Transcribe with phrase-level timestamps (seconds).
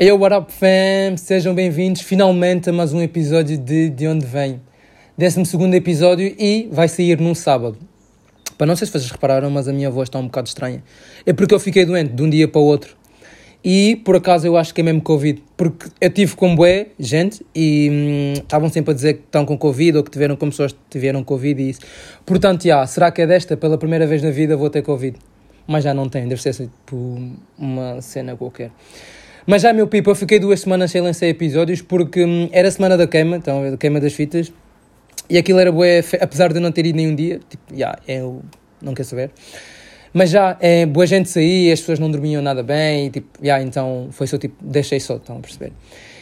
[0.00, 1.16] Hey, what up, fam?
[1.16, 4.60] Sejam bem-vindos finalmente a mais um episódio de De Onde Vem.
[5.18, 7.76] 12 episódio e vai sair num sábado.
[8.56, 10.84] Para não sei se vocês repararam, mas a minha voz está um bocado estranha.
[11.26, 12.96] É porque eu fiquei doente de um dia para o outro.
[13.64, 15.42] E por acaso eu acho que é mesmo Covid.
[15.56, 19.58] Porque eu tive com bué, gente, e hum, estavam sempre a dizer que estão com
[19.58, 21.80] Covid ou que tiveram com pessoas que tiveram Covid e isso.
[22.24, 23.56] Portanto, já, será que é desta?
[23.56, 25.18] Pela primeira vez na vida vou ter Covid.
[25.66, 27.20] Mas já não tenho, deve ser tipo
[27.58, 28.70] uma cena qualquer.
[29.50, 32.70] Mas já, meu pipo, eu fiquei duas semanas sem lançar episódios porque hum, era a
[32.70, 34.52] semana da queima, então, da queima das fitas.
[35.30, 38.42] E aquilo era bué, apesar de eu não ter ido nenhum dia, tipo, já, eu
[38.82, 39.30] não quero saber.
[40.12, 43.62] Mas já, é, boa gente saía, as pessoas não dormiam nada bem, e, tipo, já,
[43.62, 45.72] então foi só tipo, deixei só, estão a perceber?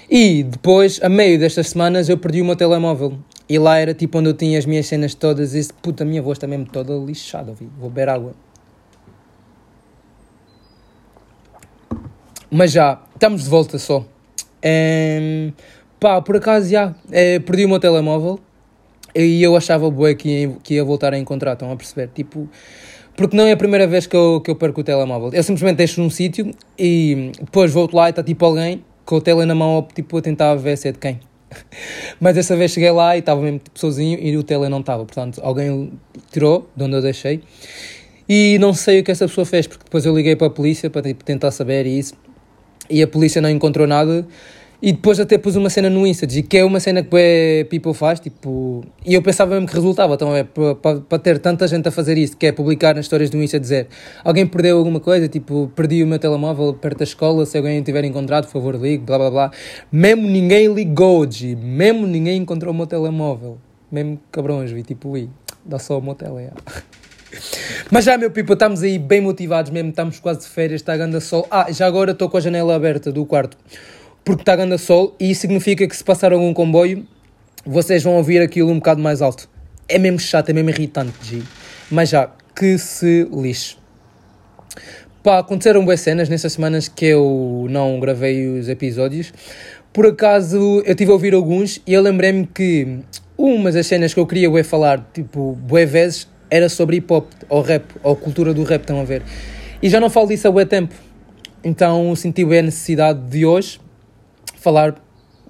[0.08, 3.18] E depois, a meio destas semanas, eu perdi o meu telemóvel.
[3.48, 6.22] E lá era tipo onde eu tinha as minhas cenas todas, e puta, a minha
[6.22, 8.34] voz está mesmo toda lixada, vou beber água.
[12.50, 14.04] Mas já, estamos de volta só.
[14.64, 15.52] Um,
[15.98, 18.38] pá, por acaso já, é, perdi o meu telemóvel
[19.14, 22.08] e eu achava bué que que ia voltar a encontrar, estão a perceber?
[22.14, 22.48] Tipo,
[23.16, 25.30] porque não é a primeira vez que eu, que eu perco o telemóvel.
[25.32, 29.20] Eu simplesmente deixo num sítio e depois volto lá e está tipo alguém com o
[29.20, 31.18] tele na mão tipo, a tentar ver se é de quem.
[32.20, 35.04] Mas dessa vez cheguei lá e estava mesmo tipo, sozinho e o tele não estava.
[35.04, 35.92] Portanto, alguém
[36.30, 37.40] tirou de onde eu deixei.
[38.28, 40.90] E não sei o que essa pessoa fez, porque depois eu liguei para a polícia
[40.90, 42.14] para tipo, tentar saber isso
[42.88, 44.26] e a polícia não encontrou nada.
[44.80, 47.94] E depois até pus uma cena no Insta, que é uma cena que o people
[47.94, 48.84] faz, tipo...
[49.06, 52.36] E eu pensava mesmo que resultava, então é para ter tanta gente a fazer isso,
[52.36, 53.88] que é publicar nas histórias do Insta, dizer
[54.22, 58.04] alguém perdeu alguma coisa, tipo, perdi o meu telemóvel perto da escola, se alguém tiver
[58.04, 59.50] encontrado, por favor ligue, blá blá blá.
[59.90, 63.56] Mesmo ninguém ligou, G, mesmo ninguém encontrou o meu telemóvel.
[63.90, 65.30] Mesmo cabrões, vi, tipo, ui,
[65.64, 66.50] dá só o meu tele,
[67.90, 71.20] mas já, meu pipa, estamos aí bem motivados mesmo, estamos quase de férias, está a
[71.20, 71.46] sol.
[71.50, 73.56] Ah, já agora estou com a janela aberta do quarto,
[74.24, 77.06] porque está a sol e isso significa que se passar algum comboio,
[77.64, 79.48] vocês vão ouvir aquilo um bocado mais alto.
[79.88, 81.42] É mesmo chato, é mesmo irritante, G.
[81.90, 83.76] Mas já, que se lixe.
[85.22, 89.32] Pá, aconteceram boas cenas nessas semanas que eu não gravei os episódios.
[89.92, 93.00] Por acaso, eu estive a ouvir alguns e eu lembrei-me que
[93.36, 97.62] uma das cenas que eu queria falar, tipo, bué vezes, era sobre hip hop, ou
[97.62, 99.22] rap, ou cultura do rap, estão a ver.
[99.82, 100.94] E já não falo disso há bué tempo.
[101.64, 103.80] Então senti a necessidade de hoje
[104.56, 104.94] falar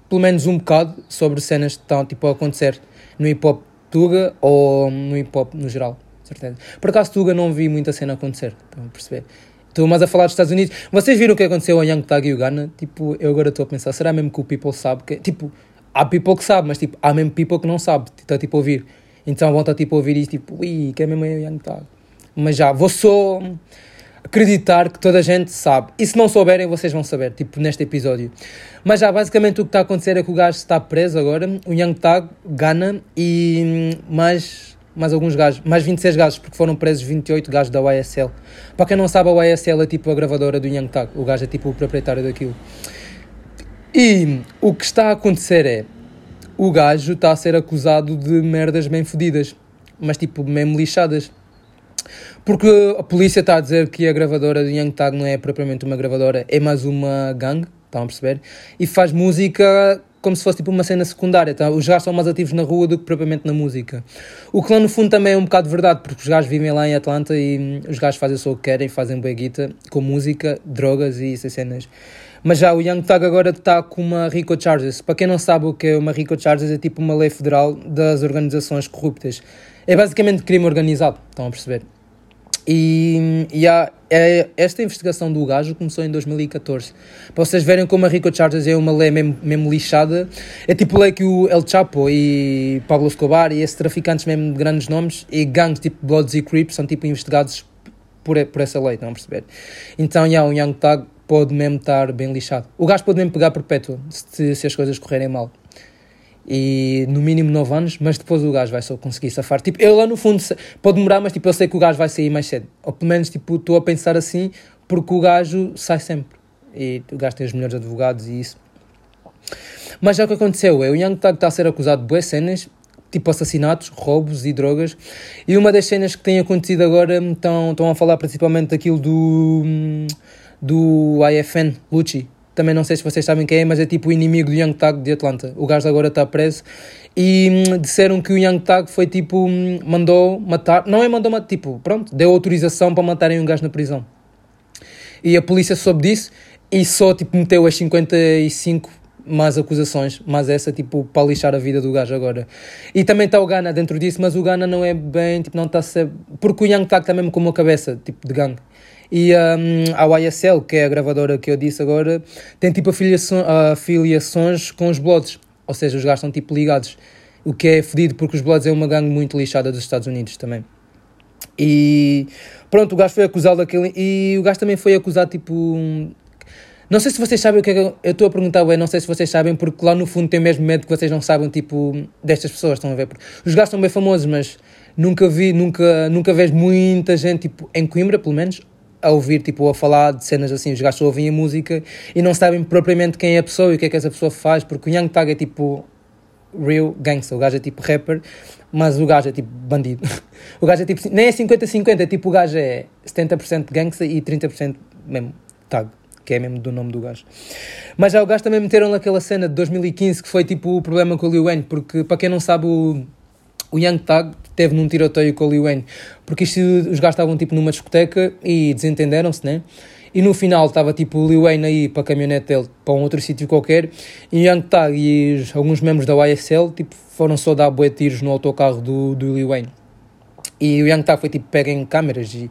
[0.09, 2.79] pelo menos um bocado sobre cenas que estão tipo, a acontecer
[3.19, 6.55] no hip hop Tuga ou no hip hop no geral, certeza.
[6.81, 9.23] Por acaso Tuga não vi muita cena acontecer, estão a perceber?
[9.69, 10.75] Estou mais a falar dos Estados Unidos.
[10.91, 12.71] Vocês viram o que aconteceu a Young Thug e o Ghana?
[12.75, 15.17] Tipo, eu agora estou a pensar, será mesmo que o people sabe que...
[15.17, 15.51] Tipo,
[15.93, 18.59] há people que sabe, mas tipo, há mesmo people que não sabe, está tipo a
[18.59, 18.85] ouvir.
[19.27, 21.81] Então vão estar tipo a ouvir isto, tipo, ui, que é mesmo eu Young Thug.
[22.33, 23.41] Mas já, vou só
[24.23, 25.91] acreditar que toda a gente sabe.
[25.99, 28.31] E se não souberem, vocês vão saber, tipo, neste episódio.
[28.85, 31.59] Mas já, basicamente o que está a acontecer é que o gajo está preso agora,
[31.65, 37.03] o Young Thug, Ghana, e mais, mais alguns gajos, mais 26 gajos, porque foram presos
[37.03, 38.31] 28 gajos da YSL.
[38.77, 41.43] Para quem não sabe, a YSL é tipo a gravadora do Young Thug, o gajo
[41.43, 42.55] é tipo o proprietário daquilo.
[43.93, 45.85] E o que está a acontecer é,
[46.57, 49.55] o gajo está a ser acusado de merdas bem fodidas,
[49.99, 51.31] mas tipo, mesmo lixadas.
[52.43, 55.85] Porque a polícia está a dizer que a gravadora de Young Tag não é propriamente
[55.85, 58.41] uma gravadora, é mais uma gangue, estão a perceber?
[58.79, 61.69] E faz música como se fosse tipo uma cena secundária, tá?
[61.69, 64.03] os gajos são mais ativos na rua do que propriamente na música.
[64.51, 66.87] O que lá no fundo também é um bocado verdade, porque os gajos vivem lá
[66.87, 70.59] em Atlanta e os gajos fazem só o que querem, fazem boa guita com música,
[70.65, 71.87] drogas e essas cenas.
[72.47, 75.01] Mas já o Young Thug agora está com uma RICO Charges.
[75.01, 77.73] Para quem não sabe o que é uma RICO Charges, é tipo uma lei federal
[77.73, 79.43] das organizações corruptas.
[79.85, 81.81] É basicamente crime organizado, estão a perceber?
[82.65, 86.93] E, e há, é, esta investigação do gajo começou em 2014.
[87.35, 90.29] Para vocês verem como a RICO Charges é uma lei mesmo, mesmo lixada.
[90.65, 94.57] É tipo lei que o El Chapo e Pablo Escobar e esses traficantes mesmo de
[94.57, 97.65] grandes nomes e gangues tipo Bloods e Crips são tipo investigados
[98.23, 99.43] por, por essa lei, estão a perceber?
[99.99, 102.67] Então, já, um Young Thug pode mesmo estar bem lixado.
[102.77, 105.51] O gajo pode mesmo pegar perpétuo se, se as coisas correrem mal.
[106.47, 109.59] E no mínimo 9 anos, mas depois o gajo vai só conseguir safar.
[109.59, 110.41] Tipo, eu lá no fundo,
[110.81, 112.67] pode demorar, mas tipo, eu sei que o gajo vai sair mais cedo.
[112.81, 114.51] Ou pelo menos, tipo, estou a pensar assim,
[114.87, 116.39] porque o gajo sai sempre.
[116.73, 118.57] E o gajo tem os melhores advogados e isso.
[119.99, 122.25] Mas já o que aconteceu é o Young Thug está a ser acusado de boas
[122.25, 122.69] cenas,
[123.11, 124.95] tipo assassinatos, roubos e drogas.
[125.45, 129.63] E uma das cenas que tem acontecido agora estão, estão a falar principalmente daquilo do
[129.65, 130.07] hum,
[130.61, 132.27] do IFN, Lucci.
[132.55, 134.73] Também não sei se vocês sabem quem é, mas é tipo o inimigo do Young
[134.73, 135.53] Thug de Atlanta.
[135.55, 136.63] O gajo agora está preso.
[137.15, 141.31] E hum, disseram que o Young Thug foi tipo, hum, mandou matar, não é mandou
[141.31, 144.05] matar, tipo, pronto, deu autorização para matarem um gajo na prisão.
[145.23, 146.31] E a polícia soube disso
[146.71, 148.89] e só tipo meteu as 55
[149.25, 152.47] mais acusações, mas essa tipo para lixar a vida do gajo agora.
[152.95, 155.65] E também está o Gana dentro disso, mas o Gana não é bem, tipo, não
[155.65, 156.09] está a ser.
[156.39, 158.57] Porque o Tag está mesmo com uma cabeça, tipo, de gangue.
[159.11, 162.21] E um, a YSL, que é a gravadora que eu disse agora,
[162.59, 166.97] tem tipo afiliações, com os Bloods, ou seja, os gajos estão tipo ligados.
[167.45, 170.35] O que é fedido porque os Bloods é uma gangue muito lixada dos Estados Unidos
[170.35, 170.65] também.
[171.57, 172.27] E
[172.69, 173.91] pronto, o gajo foi acusado daquele.
[173.95, 175.53] E o gajo também foi acusado tipo.
[176.89, 178.87] Não sei se vocês sabem o que é que eu estou a perguntar, bem, não
[178.87, 181.49] sei se vocês sabem, porque lá no fundo tenho mesmo medo que vocês não saibam,
[181.49, 183.07] tipo, destas pessoas, estão a ver?
[183.07, 184.57] Porque os gajos são bem famosos, mas
[184.95, 188.61] nunca vi, nunca, nunca vejo muita gente, tipo, em Coimbra, pelo menos,
[189.01, 191.83] a ouvir, tipo, a falar de cenas assim, os gajos ouvem a música
[192.15, 194.31] e não sabem propriamente quem é a pessoa e o que é que essa pessoa
[194.31, 195.85] faz, porque o Young Tag é tipo
[196.57, 198.21] real gangster, o gajo é tipo rapper,
[198.71, 200.07] mas o gajo é tipo bandido.
[200.59, 204.21] o gajo é tipo, nem é 50-50, é tipo o gajo é 70% gangster e
[204.21, 205.33] 30% mesmo
[205.69, 205.89] tag,
[206.25, 207.25] que é mesmo do nome do gajo.
[207.95, 211.17] Mas já o gajo também meteram naquela cena de 2015 que foi tipo o problema
[211.17, 213.05] com o Lil Wayne, porque para quem não sabe o,
[213.71, 215.85] o Young Tag teve num tiroteio com o Lil Wayne,
[216.25, 219.61] porque isto, os gajos estavam tipo numa discoteca e desentenderam-se, né?
[220.13, 223.03] E no final estava tipo o Lil Wayne aí para a caminhonete dele, para um
[223.03, 223.89] outro sítio qualquer,
[224.31, 228.31] e Young Tag e alguns membros da YSL tipo, foram só dar bué tiros no
[228.31, 229.69] autocarro do, do Wayne.
[230.59, 232.49] E o Young Tag foi tipo, peguem câmeras e,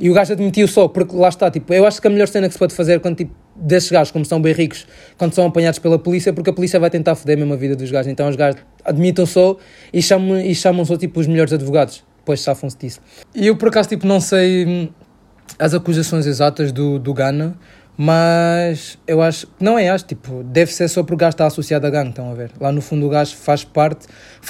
[0.00, 2.48] e o gajo admitiu só, porque lá está, tipo, eu acho que a melhor cena
[2.48, 4.86] que se pode fazer quando tipo, desses gajos, como são bem ricos,
[5.18, 7.90] quando são apanhados pela polícia, porque a polícia vai tentar foder mesmo a vida dos
[7.90, 8.10] gajos.
[8.10, 9.56] Então os gajos admitam só
[9.92, 12.04] e chamam, e chamam só tipo os melhores advogados.
[12.18, 13.00] Depois safam-se disso.
[13.34, 14.88] E eu por acaso tipo, não sei hum,
[15.58, 17.56] as acusações exatas do, do Gana,
[17.96, 21.86] mas eu acho, não é acho, tipo, deve ser só porque o gajo está associado
[21.86, 22.50] a gangue, estão a ver?
[22.58, 24.06] Lá no fundo o gajo faz parte,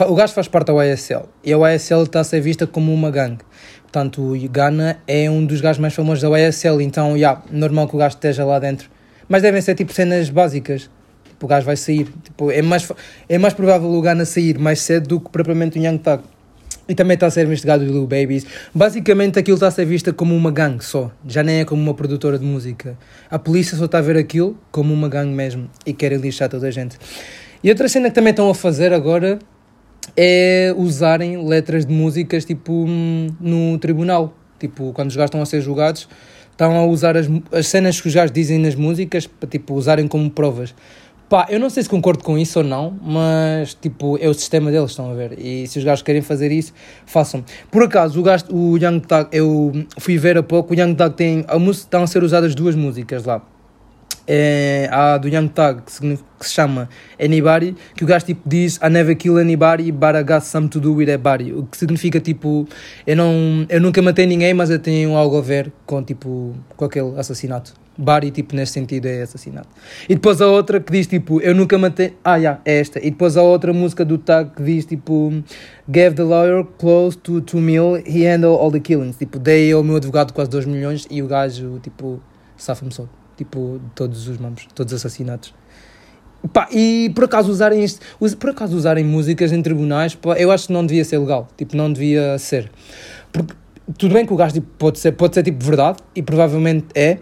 [0.08, 3.10] o gajo faz parte da YSL, e a YSL está a ser vista como uma
[3.10, 3.44] gangue.
[3.92, 7.94] Portanto, o Gana é um dos gajos mais famosos da YSL, então, yeah, normal que
[7.94, 8.88] o gajo esteja lá dentro.
[9.28, 10.88] Mas devem ser, tipo, cenas básicas.
[11.28, 12.08] Tipo, o gajo vai sair.
[12.24, 12.90] Tipo, é mais,
[13.28, 16.22] é mais provável o Gana sair mais cedo do que propriamente o Young Tag.
[16.88, 18.46] E também está a ser investigado o Lil Babies.
[18.74, 21.10] Basicamente aquilo está a ser vista como uma gangue só.
[21.28, 22.96] Já nem é como uma produtora de música.
[23.30, 25.68] A polícia só está a ver aquilo como uma gangue mesmo.
[25.84, 26.96] E querem lixar toda a gente.
[27.62, 29.38] E outra cena que também estão a fazer agora
[30.16, 32.86] é usarem letras de músicas tipo
[33.40, 34.34] no tribunal.
[34.58, 36.08] Tipo, quando os gajos estão a ser julgados,
[36.50, 40.06] estão a usar as, as cenas que os gajos dizem nas músicas para tipo, usarem
[40.06, 40.74] como provas.
[41.28, 44.70] Pá, eu não sei se concordo com isso ou não, mas tipo, é o sistema
[44.70, 45.38] deles, estão a ver.
[45.38, 46.74] E se os gajos querem fazer isso,
[47.06, 47.42] façam.
[47.70, 49.02] Por acaso, o, gajo, o Young
[49.32, 51.44] eu fui ver há pouco, o Young Tag tem.
[51.48, 53.42] A música, estão a ser usadas duas músicas lá.
[54.26, 56.88] É, há do Young Tag que que se, chama
[57.20, 60.80] Anybody, que o gajo tipo diz I never kill anybody, but I got something to
[60.80, 61.52] do with that body.
[61.52, 62.68] O que significa tipo,
[63.06, 66.84] eu, não, eu nunca matei ninguém, mas eu tenho algo a ver com tipo, com
[66.84, 67.74] aquele assassinato.
[67.96, 69.68] Body, tipo, nesse sentido é assassinato.
[70.08, 72.14] E depois a outra que diz, tipo, eu nunca matei...
[72.24, 72.98] Ah, yeah, é esta.
[72.98, 75.30] E depois a outra música do Tag que diz, tipo,
[75.86, 79.16] gave the lawyer close to 2 mil, he handled all the killings.
[79.18, 82.18] Tipo, dei ao meu advogado quase 2 milhões e o gajo, tipo,
[82.56, 83.06] safa-me só.
[83.42, 85.52] Tipo, todos os mamos, todos os assassinatos.
[86.52, 87.84] Pá, e por acaso usarem
[88.38, 91.48] por acaso usarem músicas em tribunais, pá, eu acho que não devia ser legal.
[91.56, 92.70] Tipo, não devia ser.
[93.32, 93.54] Porque
[93.98, 97.18] tudo bem que o gajo tipo, pode, ser, pode ser tipo verdade, e provavelmente é,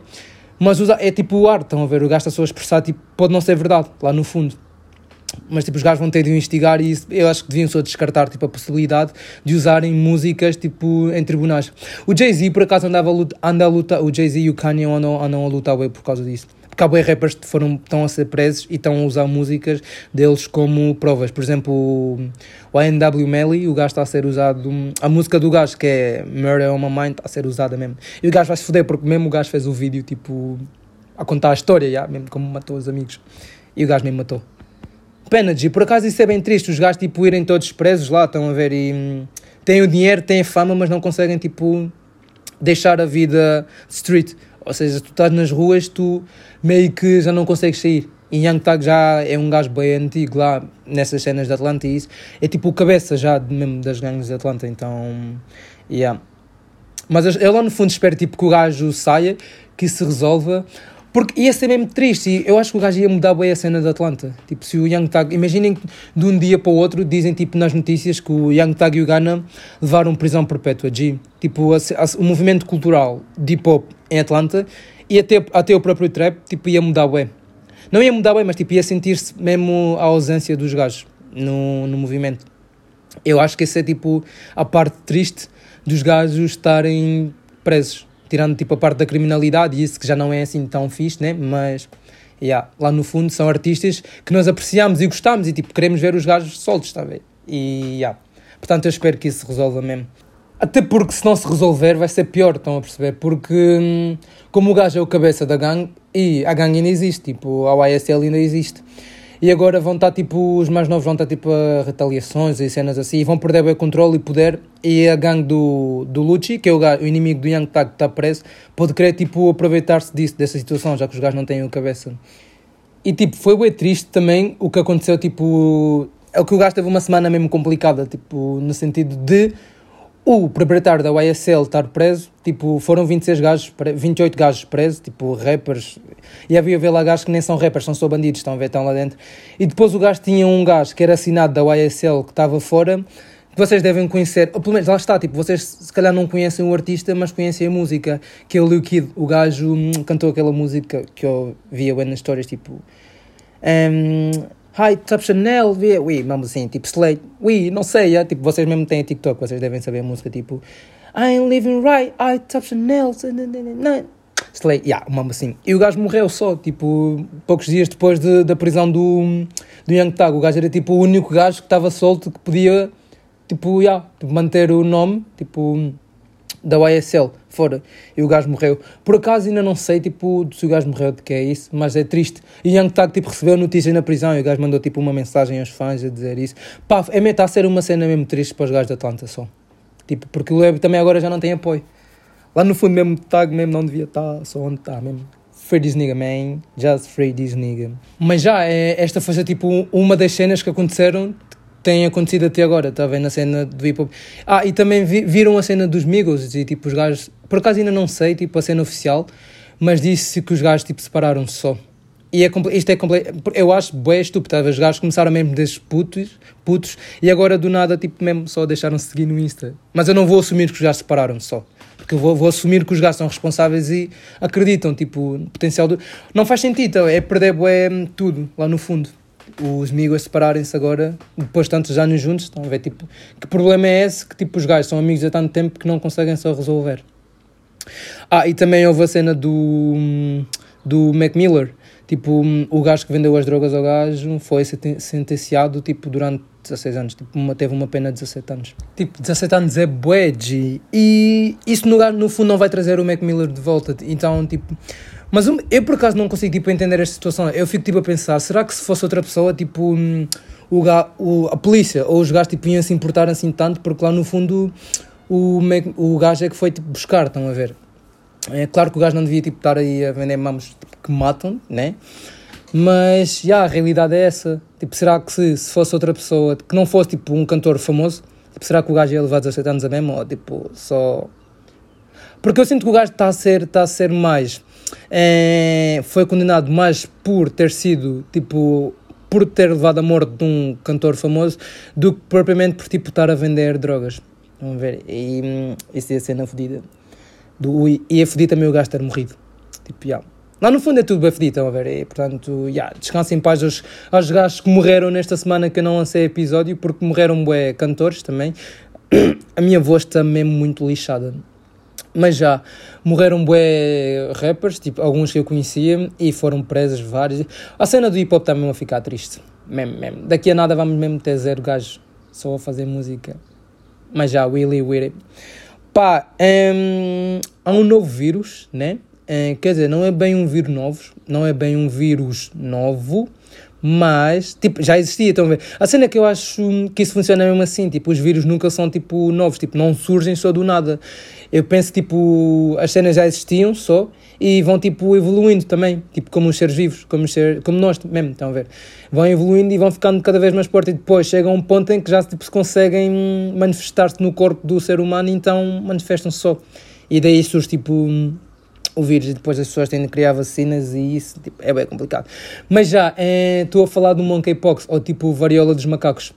[0.59, 2.03] mas usa, é tipo o ar, estão a ver?
[2.03, 4.55] O gajo está só a expressar, tipo, pode não ser verdade, lá no fundo.
[5.49, 7.81] Mas tipo, os gajos vão ter de investigar e isso, eu acho que deviam só
[7.81, 9.13] descartar tipo, a possibilidade
[9.45, 11.73] de usarem músicas tipo, em tribunais.
[12.07, 14.85] O Jay-Z, por acaso, andava a luta, anda a lutar, o Jay-Z e o Kanye
[14.85, 16.47] andam, andam a lutar bem por causa disso.
[16.69, 19.83] Porque há bem rappers que foram, estão a ser presos e estão a usar músicas
[20.15, 21.31] deles como provas.
[21.31, 21.73] Por exemplo,
[22.73, 23.27] o A.N.W.
[23.27, 24.71] Melly, o gajo está a ser usado.
[25.03, 27.97] A música do gajo, que é Murder on My Mind, está a ser usada mesmo.
[28.23, 30.59] E o gajo vai se foder, porque mesmo o gajo fez o vídeo tipo
[31.19, 33.21] a contar a história, já, mesmo como matou os amigos.
[33.77, 34.41] E o gajo mesmo matou.
[35.31, 38.51] Penage, por acaso isso é bem triste, os gajos tipo irem todos presos lá, estão
[38.51, 39.27] a ver, e hum,
[39.65, 41.91] têm o dinheiro, têm a fama, mas não conseguem tipo
[42.61, 44.35] deixar a vida street.
[44.67, 46.23] Ou seja, tu estás nas ruas, tu
[46.61, 48.11] meio que já não consegues sair.
[48.31, 51.97] E Young Tag já é um gajo bem antigo lá nessas cenas de Atlanta e
[51.97, 52.09] isso.
[52.41, 55.41] É tipo o cabeça já mesmo das gangues de Atlanta, então.
[55.91, 56.21] Yeah.
[57.09, 59.37] Mas eu lá no fundo espero tipo, que o gajo saia,
[59.77, 60.65] que se resolva.
[61.13, 63.57] Porque ia ser mesmo triste e eu acho que o gajo ia mudar bem a
[63.57, 64.35] cena de Atlanta.
[64.47, 65.35] Tipo, se o Young Tag.
[65.35, 65.83] Imaginem que
[66.15, 69.03] de um dia para o outro dizem tipo nas notícias que o Young Tag e
[69.03, 69.45] o Ghana
[69.83, 70.89] levaram prisão perpétua.
[70.93, 71.19] G.
[71.41, 74.65] Tipo, a, a, o movimento cultural de hip hop em Atlanta
[75.09, 77.29] e até, até o próprio trap tipo, ia mudar bem.
[77.91, 81.99] Não ia mudar bem, mas tipo, ia sentir-se mesmo a ausência dos gajos no, no
[81.99, 82.47] movimento.
[83.25, 84.23] Eu acho que essa é tipo
[84.55, 85.49] a parte triste
[85.85, 90.33] dos gajos estarem presos tirando tipo a parte da criminalidade e isso que já não
[90.33, 91.35] é assim tão fixe, né?
[91.35, 91.89] Mas,
[92.41, 96.15] yeah, lá no fundo são artistas que nós apreciamos e gostamos e tipo queremos ver
[96.15, 97.21] os gajos soltos, está a ver?
[97.47, 98.17] E, yeah.
[98.61, 100.07] Portanto, eu espero que isso se resolva mesmo.
[100.61, 103.13] Até porque se não se resolver vai ser pior, estão a perceber?
[103.13, 104.19] Porque hum,
[104.53, 107.89] como o gajo é o cabeça da gangue e a gangue ainda existe, tipo, a
[107.89, 108.83] YSL ainda existe.
[109.43, 112.99] E agora vão estar tipo, os mais novos vão estar tipo a retaliações e cenas
[112.99, 114.61] assim e vão perder o controle e poder.
[114.85, 117.95] E a gangue do, do Lucci, que é o, o inimigo do Young Tag que
[117.95, 118.43] está preso,
[118.77, 122.13] pode querer tipo aproveitar-se disso, dessa situação, já que os gajos não têm a cabeça.
[123.03, 126.75] E tipo, foi bem triste também o que aconteceu, tipo, é o que o gajo
[126.75, 129.55] teve uma semana mesmo complicada, tipo, no sentido de
[130.25, 135.99] o proprietário da YSL estar preso, tipo, foram 26 gajos, 28 gajos presos, tipo, rappers,
[136.49, 138.67] e havia ver lá gajos que nem são rappers, são só bandidos, estão a ver,
[138.67, 139.19] estão lá dentro.
[139.59, 143.05] E depois o gajo tinha um gajo que era assinado da YSL que estava fora,
[143.53, 146.65] que vocês devem conhecer, ou pelo menos lá está, tipo, vocês se calhar não conhecem
[146.65, 150.31] o artista, mas conhecem a música, que é o Lil Kid, o gajo hum, cantou
[150.31, 152.79] aquela música que eu via bem nas histórias, tipo...
[153.63, 154.60] Um,
[155.07, 158.87] Top Chanel, oui, oui, mesmo assim, tipo Slate, oui, não sei, é, tipo, vocês mesmo
[158.87, 160.63] têm TikTok, vocês devem saber a música, tipo
[161.15, 163.13] I'm living right, I top Chanel,
[164.53, 165.57] Slate, yeah, mesmo assim.
[165.67, 169.47] E o gajo morreu só, tipo, poucos dias depois de, da prisão do,
[169.87, 172.91] do Young Tag, o gajo era tipo o único gajo que estava solto que podia,
[173.49, 175.93] tipo, yeah, tipo, manter o nome, tipo
[176.63, 177.83] da YSL fora
[178.17, 178.79] e o gajo morreu.
[179.05, 181.97] Por acaso ainda não sei tipo, se o gajo morreu de que é isso, mas
[181.97, 182.43] é triste.
[182.65, 185.59] E Young Tag tipo, recebeu notícia na prisão e o gajo mandou tipo, uma mensagem
[185.59, 186.55] aos fãs a dizer isso.
[186.87, 189.27] Pá, é mesmo, está a ser uma cena mesmo triste para os gajos da Atlanta
[189.27, 189.47] só.
[190.07, 191.83] Tipo, porque o Leb também agora já não tem apoio.
[192.55, 195.21] Lá no fundo mesmo, Tag mesmo não devia estar só onde está mesmo.
[195.53, 196.61] Free this nigga, man.
[196.77, 197.93] Just free this nigga.
[198.19, 201.33] Mas já, é, esta foi tipo uma das cenas que aconteceram
[201.83, 204.11] tem acontecido até agora, está a ver, na cena do hip hop.
[204.47, 207.79] Ah, e também vi, viram a cena dos Migos e tipo os gajos, por acaso
[207.79, 209.27] ainda não sei, tipo a cena oficial,
[209.79, 211.77] mas disse que os gajos tipo separaram-se só.
[212.33, 212.99] E é, isto é
[213.55, 217.69] eu acho bué estúpido, tá os gajos começaram mesmo desses putos, putos e agora do
[217.69, 219.75] nada tipo mesmo só deixaram-se seguir no Insta.
[219.93, 221.67] Mas eu não vou assumir que os gajos separaram-se só.
[221.97, 224.11] Porque eu vou, vou, assumir que os gajos são responsáveis e
[224.41, 225.99] acreditam, tipo, no potencial do...
[226.35, 229.11] Não faz sentido, é perder bué tudo lá no fundo
[229.61, 233.87] os amigos separarem-se agora, depois de tantos anos juntos, estão a ver, tipo, que problema
[233.87, 236.53] é esse que, tipo, os gajos são amigos há tanto tempo que não conseguem só
[236.53, 237.03] resolver.
[238.31, 239.95] Ah, e também houve a cena do,
[240.85, 241.75] do Mac Miller,
[242.07, 247.15] tipo, o gajo que vendeu as drogas ao gajo foi sentenciado, tipo, durante 16 anos,
[247.15, 248.77] tipo, uma, teve uma pena de 17 anos.
[248.95, 250.33] Tipo, 17 anos é bué,
[250.93, 254.77] e isso no, no fundo não vai trazer o Mac Miller de volta, então, tipo
[255.31, 257.49] mas eu por acaso não consigo tipo, entender esta situação.
[257.51, 260.27] Eu fico tipo a pensar, será que se fosse outra pessoa, tipo, hum,
[260.71, 260.83] o,
[261.19, 264.25] o, a polícia ou os gajos tipo, iam se importar assim tanto, porque lá no
[264.25, 264.73] fundo
[265.29, 265.61] o,
[265.97, 267.75] o gajo é que foi tipo, buscar, estão a ver?
[268.51, 271.13] É claro que o gajo não devia tipo, estar aí a vender mamos tipo, que
[271.13, 271.95] matam, né?
[272.73, 274.63] Mas, já, yeah, a realidade é essa.
[274.79, 278.23] Tipo, será que se, se fosse outra pessoa, que não fosse tipo um cantor famoso,
[278.53, 280.13] tipo, será que o gajo ia levar 17 anos a mesmo?
[280.13, 281.29] Ou tipo, só.
[282.41, 284.63] Porque eu sinto que o gajo está a ser, está a ser mais
[285.11, 288.95] é, foi condenado mais por ter sido, tipo,
[289.29, 291.59] por ter levado a morte de um cantor famoso
[291.97, 294.21] do que propriamente por, tipo, estar a vender drogas.
[294.61, 295.03] Vamos ver.
[295.09, 296.83] E hum, isso ia ser na fodida.
[297.59, 299.35] Do, e ia fodir também o gajo ter morrido.
[299.85, 300.27] Tipo, yeah.
[300.61, 301.87] Lá no fundo é tudo bem fedido, a ver?
[301.87, 305.85] E, portanto, yeah, descansem em paz aos, aos gajos que morreram nesta semana que eu
[305.85, 308.53] não lancei episódio, porque morreram bué cantores também.
[309.57, 311.35] A minha voz está mesmo muito lixada
[312.15, 312.63] mas já
[313.05, 317.45] morreram bué rappers, tipo, alguns que eu conhecia, e foram presos vários.
[317.79, 320.23] A cena do hip hop está mesmo a ficar triste, mesmo, mesmo.
[320.27, 322.01] Daqui a nada vamos mesmo ter zero gajos
[322.33, 323.37] só a fazer música.
[324.13, 325.15] Mas já, Willy Willy.
[325.93, 328.99] Pá, um, há um novo vírus, né?
[329.29, 333.29] Um, quer dizer, não é bem um vírus novo, não é bem um vírus novo,
[333.83, 335.61] mas, tipo, já existia, estão a ver?
[335.79, 336.63] A cena é que eu acho
[336.95, 340.37] que isso funciona mesmo assim, tipo, os vírus nunca são, tipo, novos, tipo, não surgem
[340.37, 341.01] só do nada.
[341.51, 346.49] Eu penso, tipo, as cenas já existiam só e vão, tipo, evoluindo também, tipo, como
[346.49, 348.67] os seres vivos, como, os ser, como nós mesmo, estão a ver?
[349.11, 352.01] Vão evoluindo e vão ficando cada vez mais fortes e depois chega um ponto em
[352.01, 353.11] que já, tipo, se conseguem
[353.57, 356.59] manifestar-se no corpo do ser humano, então manifestam-se só.
[357.09, 358.07] E daí surge, tipo
[358.95, 361.87] o vírus e depois as pessoas têm de criar vacinas e isso tipo, é bem
[361.87, 362.27] complicado.
[362.69, 366.33] Mas já, é, estou a falar do monkeypox, ou tipo variola dos macacos,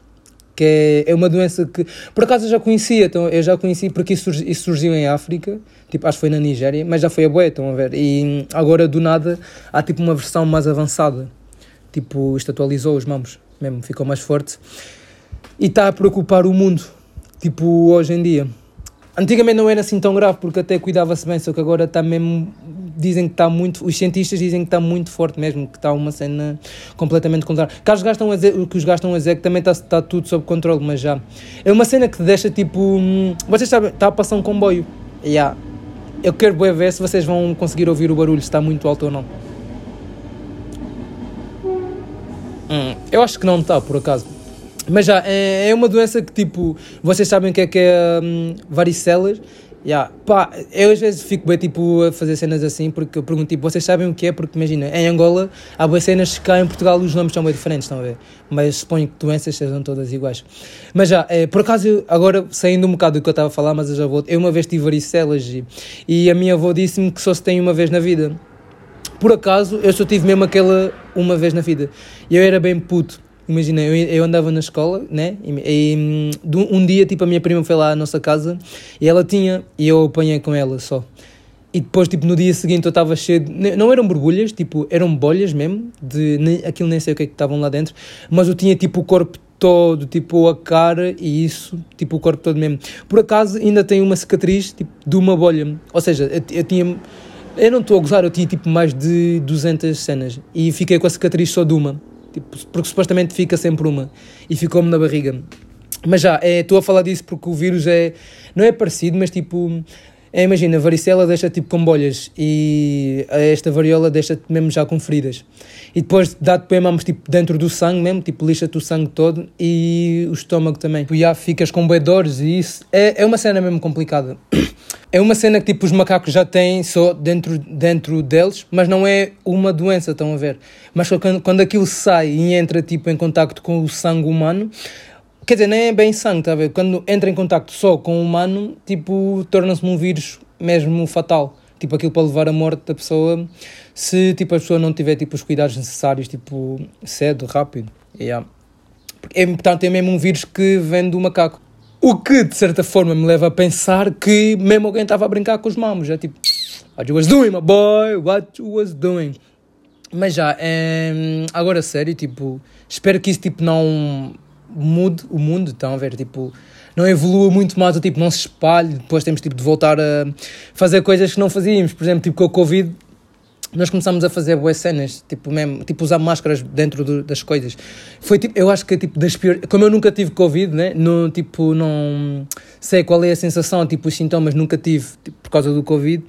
[0.55, 0.63] que
[1.07, 4.13] é, é uma doença que, por acaso eu já conhecia, então, eu já conheci porque
[4.13, 5.59] isso, isso surgiu em África,
[5.89, 8.47] tipo, acho que foi na Nigéria, mas já foi a boé, estão a ver, e
[8.53, 9.39] agora do nada
[9.71, 11.27] há tipo uma versão mais avançada,
[11.91, 14.59] tipo, isto atualizou os mamos, mesmo, ficou mais forte,
[15.59, 16.83] e está a preocupar o mundo,
[17.39, 18.47] tipo, hoje em dia.
[19.15, 22.51] Antigamente não era assim tão grave, porque até cuidava-se bem, só que agora está mesmo.
[22.97, 23.85] Dizem que está muito.
[23.85, 26.59] Os cientistas dizem que está muito forte mesmo, que está uma cena
[26.97, 27.71] completamente contrária.
[27.83, 30.27] Que os gastam a dizer, que os gastam a dizer que também está, está tudo
[30.27, 31.19] sob controle, mas já.
[31.63, 32.79] É uma cena que deixa tipo.
[32.79, 34.85] Hum, vocês sabem, está a passar um comboio.
[35.23, 35.55] Yeah.
[36.23, 39.11] Eu quero ver se vocês vão conseguir ouvir o barulho, se está muito alto ou
[39.11, 39.25] não.
[42.69, 44.32] Hum, eu acho que não está, por acaso.
[44.89, 48.19] Mas já, é, é uma doença que tipo, vocês sabem o que é que é
[48.21, 49.41] um, varicelas?
[49.85, 50.11] Yeah.
[50.25, 53.69] Pá, eu às vezes fico bem tipo a fazer cenas assim porque eu pergunto tipo,
[53.69, 54.31] vocês sabem o que é?
[54.31, 57.51] Porque imagina, em Angola há boas cenas que cá em Portugal os nomes são bem
[57.51, 58.17] diferentes, estão a ver?
[58.49, 60.45] Mas suponho que doenças sejam todas iguais.
[60.93, 63.73] Mas já, é, por acaso, agora saindo um bocado do que eu estava a falar,
[63.73, 64.23] mas eu já vou.
[64.25, 65.65] Eu uma vez tive varicelas e,
[66.07, 68.31] e a minha avó disse-me que só se tem uma vez na vida.
[69.19, 71.89] Por acaso, eu só tive mesmo aquela uma vez na vida.
[72.29, 73.21] E eu era bem puto.
[73.47, 75.35] Imagina, eu, eu andava na escola, né?
[75.43, 75.51] E,
[75.95, 78.57] e, um dia, tipo, a minha prima foi lá à nossa casa
[78.99, 81.03] e ela tinha, e eu apanhei com ela só.
[81.73, 83.75] E depois, tipo, no dia seguinte eu estava cheio de...
[83.75, 86.37] Não eram borbulhas, tipo, eram bolhas mesmo, de...
[86.37, 87.95] Nem, aquilo nem sei o que é que estavam lá dentro,
[88.29, 92.43] mas eu tinha, tipo, o corpo todo, tipo, a cara e isso, tipo, o corpo
[92.43, 92.77] todo mesmo.
[93.09, 95.75] Por acaso, ainda tenho uma cicatriz, tipo, de uma bolha.
[95.91, 96.95] Ou seja, eu, eu tinha...
[97.57, 101.07] Eu não estou a gozar, eu tinha, tipo, mais de 200 cenas e fiquei com
[101.07, 101.99] a cicatriz só de uma.
[102.33, 104.11] Tipo, porque supostamente fica sempre uma.
[104.49, 105.41] E ficou-me na barriga.
[106.05, 108.13] Mas já, é, estou a falar disso porque o vírus é.
[108.55, 109.83] Não é parecido, mas tipo.
[110.35, 114.99] É, imagina, a varicela deixa tipo com bolhas e esta variola deixa-te mesmo já com
[114.99, 115.45] feridas.
[115.93, 120.25] E depois dá-te poemamos tipo dentro do sangue mesmo, tipo lixa-te o sangue todo e
[120.27, 121.05] o estômago também.
[121.05, 122.83] Tu já ficas com dores e isso.
[122.91, 124.35] É, é uma cena mesmo complicada.
[125.13, 129.05] É uma cena que tipo os macacos já têm só dentro, dentro deles, mas não
[129.05, 130.57] é uma doença, estão a ver?
[130.91, 134.71] Mas quando, quando aquilo sai e entra tipo em contacto com o sangue humano,
[135.45, 136.69] quer dizer, não é bem sangue, está a ver?
[136.71, 141.59] Quando entra em contacto só com o humano, tipo, torna-se um vírus mesmo fatal.
[141.79, 143.47] Tipo, aquilo para levar à morte da pessoa
[143.93, 147.91] se tipo, a pessoa não tiver tipo, os cuidados necessários, tipo, cedo, rápido.
[148.19, 148.47] Yeah.
[149.35, 151.61] É, portanto, é mesmo um vírus que vem do macaco.
[152.05, 155.57] O que, de certa forma, me leva a pensar que mesmo alguém estava a brincar
[155.59, 156.09] com os mamos.
[156.09, 156.37] É tipo,
[156.97, 158.17] what you was doing, my boy?
[158.17, 159.35] What you was doing?
[160.11, 164.33] Mas já, é, agora sério, tipo, espero que isso tipo, não
[164.69, 166.13] mude o mundo, estão a ver?
[166.17, 166.51] Tipo,
[166.93, 168.95] não evolua muito mais, tipo, não se espalhe.
[168.95, 170.25] Depois temos tipo, de voltar a
[170.73, 171.93] fazer coisas que não fazíamos.
[171.93, 172.93] Por exemplo, tipo, com a Covid,
[173.75, 177.77] nós começámos a fazer boas cenas, tipo, mesmo, tipo usar máscaras dentro do, das coisas.
[178.21, 180.93] Foi tipo, eu acho que tipo das piores, como eu nunca tive Covid, né?
[180.93, 182.47] No, tipo, não
[182.79, 186.23] sei qual é a sensação, tipo, os sintomas nunca tive tipo, por causa do Covid.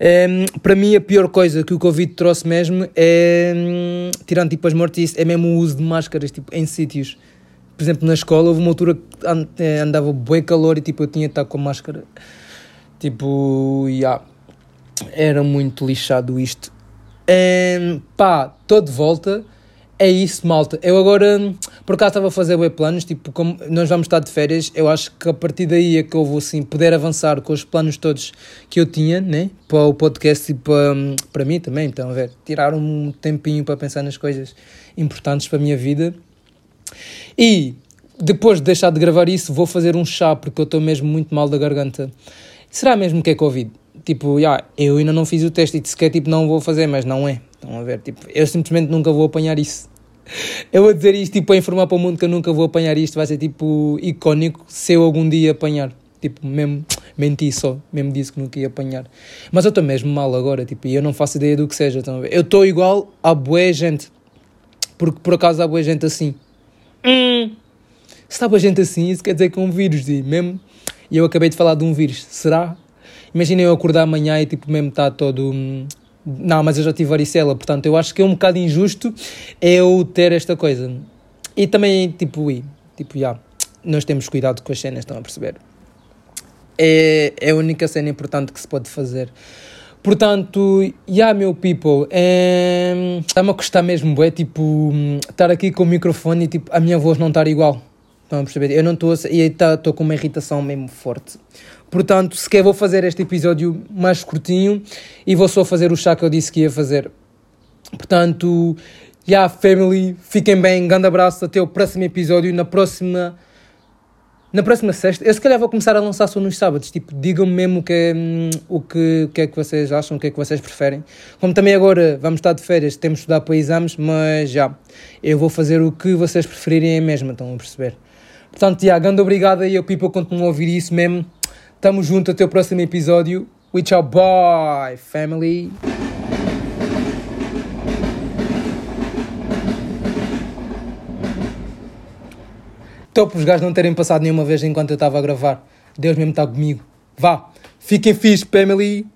[0.00, 4.66] Um, para mim, a pior coisa que o Covid trouxe mesmo é, um, tirando tipo
[4.66, 7.18] as mortes, é mesmo o uso de máscaras, tipo, em sítios.
[7.76, 11.06] Por exemplo, na escola houve uma altura que eh, andava bem calor e tipo, eu
[11.06, 12.02] tinha de estar com máscara.
[12.98, 14.20] Tipo, yeah,
[15.12, 16.72] era muito lixado isto.
[17.28, 19.44] Um, pá, estou de volta.
[20.00, 20.78] É isso, malta.
[20.80, 21.52] Eu agora,
[21.84, 23.04] por acaso, estava a fazer web planos.
[23.04, 26.16] Tipo, como nós vamos estar de férias, eu acho que a partir daí é que
[26.16, 28.32] eu vou assim, poder avançar com os planos todos
[28.70, 29.50] que eu tinha, né?
[29.66, 30.94] Para o podcast e para,
[31.32, 31.88] para mim também.
[31.88, 34.54] Então, a ver, tirar um tempinho para pensar nas coisas
[34.96, 36.14] importantes para a minha vida.
[37.36, 37.74] E
[38.20, 41.34] depois de deixar de gravar isso, vou fazer um chá porque eu estou mesmo muito
[41.34, 42.08] mal da garganta.
[42.70, 43.70] Será mesmo que é Covid?
[44.04, 47.04] Tipo, yeah, eu ainda não fiz o teste e sequer tipo, não vou fazer, mas
[47.04, 47.40] não é.
[47.54, 48.00] Estão a ver?
[48.00, 49.88] Tipo, eu simplesmente nunca vou apanhar isso.
[50.72, 52.98] Eu vou dizer isto tipo, a informar para o mundo que eu nunca vou apanhar
[52.98, 55.90] isto, vai ser tipo icónico se eu algum dia apanhar.
[56.20, 56.84] Tipo, mesmo
[57.16, 59.06] menti só, mesmo disse que nunca ia apanhar.
[59.50, 62.00] Mas eu estou mesmo mal agora, tipo, e eu não faço ideia do que seja.
[62.00, 62.32] Estão a ver?
[62.32, 64.12] Eu estou igual a boa gente,
[64.96, 66.34] porque por acaso há boa gente assim.
[67.04, 67.52] Hum.
[68.28, 70.60] Se está boa gente assim, isso quer dizer que é um vírus, e mesmo.
[71.10, 72.26] E eu acabei de falar de um vírus.
[72.28, 72.76] Será?
[73.34, 75.50] Imaginem eu acordar amanhã e tipo mesmo está todo.
[75.50, 75.86] Hum,
[76.26, 79.14] não, mas eu já tive varicela, portanto eu acho que é um bocado injusto
[79.60, 80.92] eu ter esta coisa.
[81.56, 82.62] E também, tipo, e,
[82.96, 83.38] tipo, já,
[83.82, 85.56] nós temos cuidado com as cenas, estão a perceber?
[86.76, 89.32] É, é a única cena importante que se pode fazer.
[90.02, 92.06] Portanto, yeah, meu people,
[93.26, 96.78] está-me a custar mesmo, é tipo, hum, estar aqui com o microfone e tipo, a
[96.78, 97.82] minha voz não estar igual.
[98.22, 98.70] Estão a perceber?
[98.70, 101.38] Eu não estou e estou tá, com uma irritação mesmo forte.
[101.90, 104.82] Portanto, sequer vou fazer este episódio mais curtinho
[105.26, 107.10] e vou só fazer o chá que eu disse que ia fazer.
[107.90, 108.76] Portanto,
[109.26, 113.36] já, yeah, family, fiquem bem, grande abraço, até o próximo episódio, na próxima...
[114.50, 117.52] Na próxima sexta, eu se calhar vou começar a lançar só nos sábados, tipo, digam-me
[117.52, 120.58] mesmo que, hum, o que, que é que vocês acham, o que é que vocês
[120.58, 121.04] preferem.
[121.38, 124.74] Como também agora vamos estar de férias, temos de estudar para exames, mas já,
[125.22, 127.94] eu vou fazer o que vocês preferirem mesmo, estão a perceber?
[128.50, 131.26] Portanto, já, grande obrigado aí ao people continuam a ouvir isso mesmo
[131.80, 133.46] Tamo junto até o próximo episódio.
[133.72, 135.70] We tchau, bye, family.
[143.14, 145.64] Top os gajos não terem passado nenhuma vez enquanto eu estava a gravar.
[145.96, 146.82] Deus mesmo está comigo.
[147.16, 149.06] Vá, fiquem fixe, family.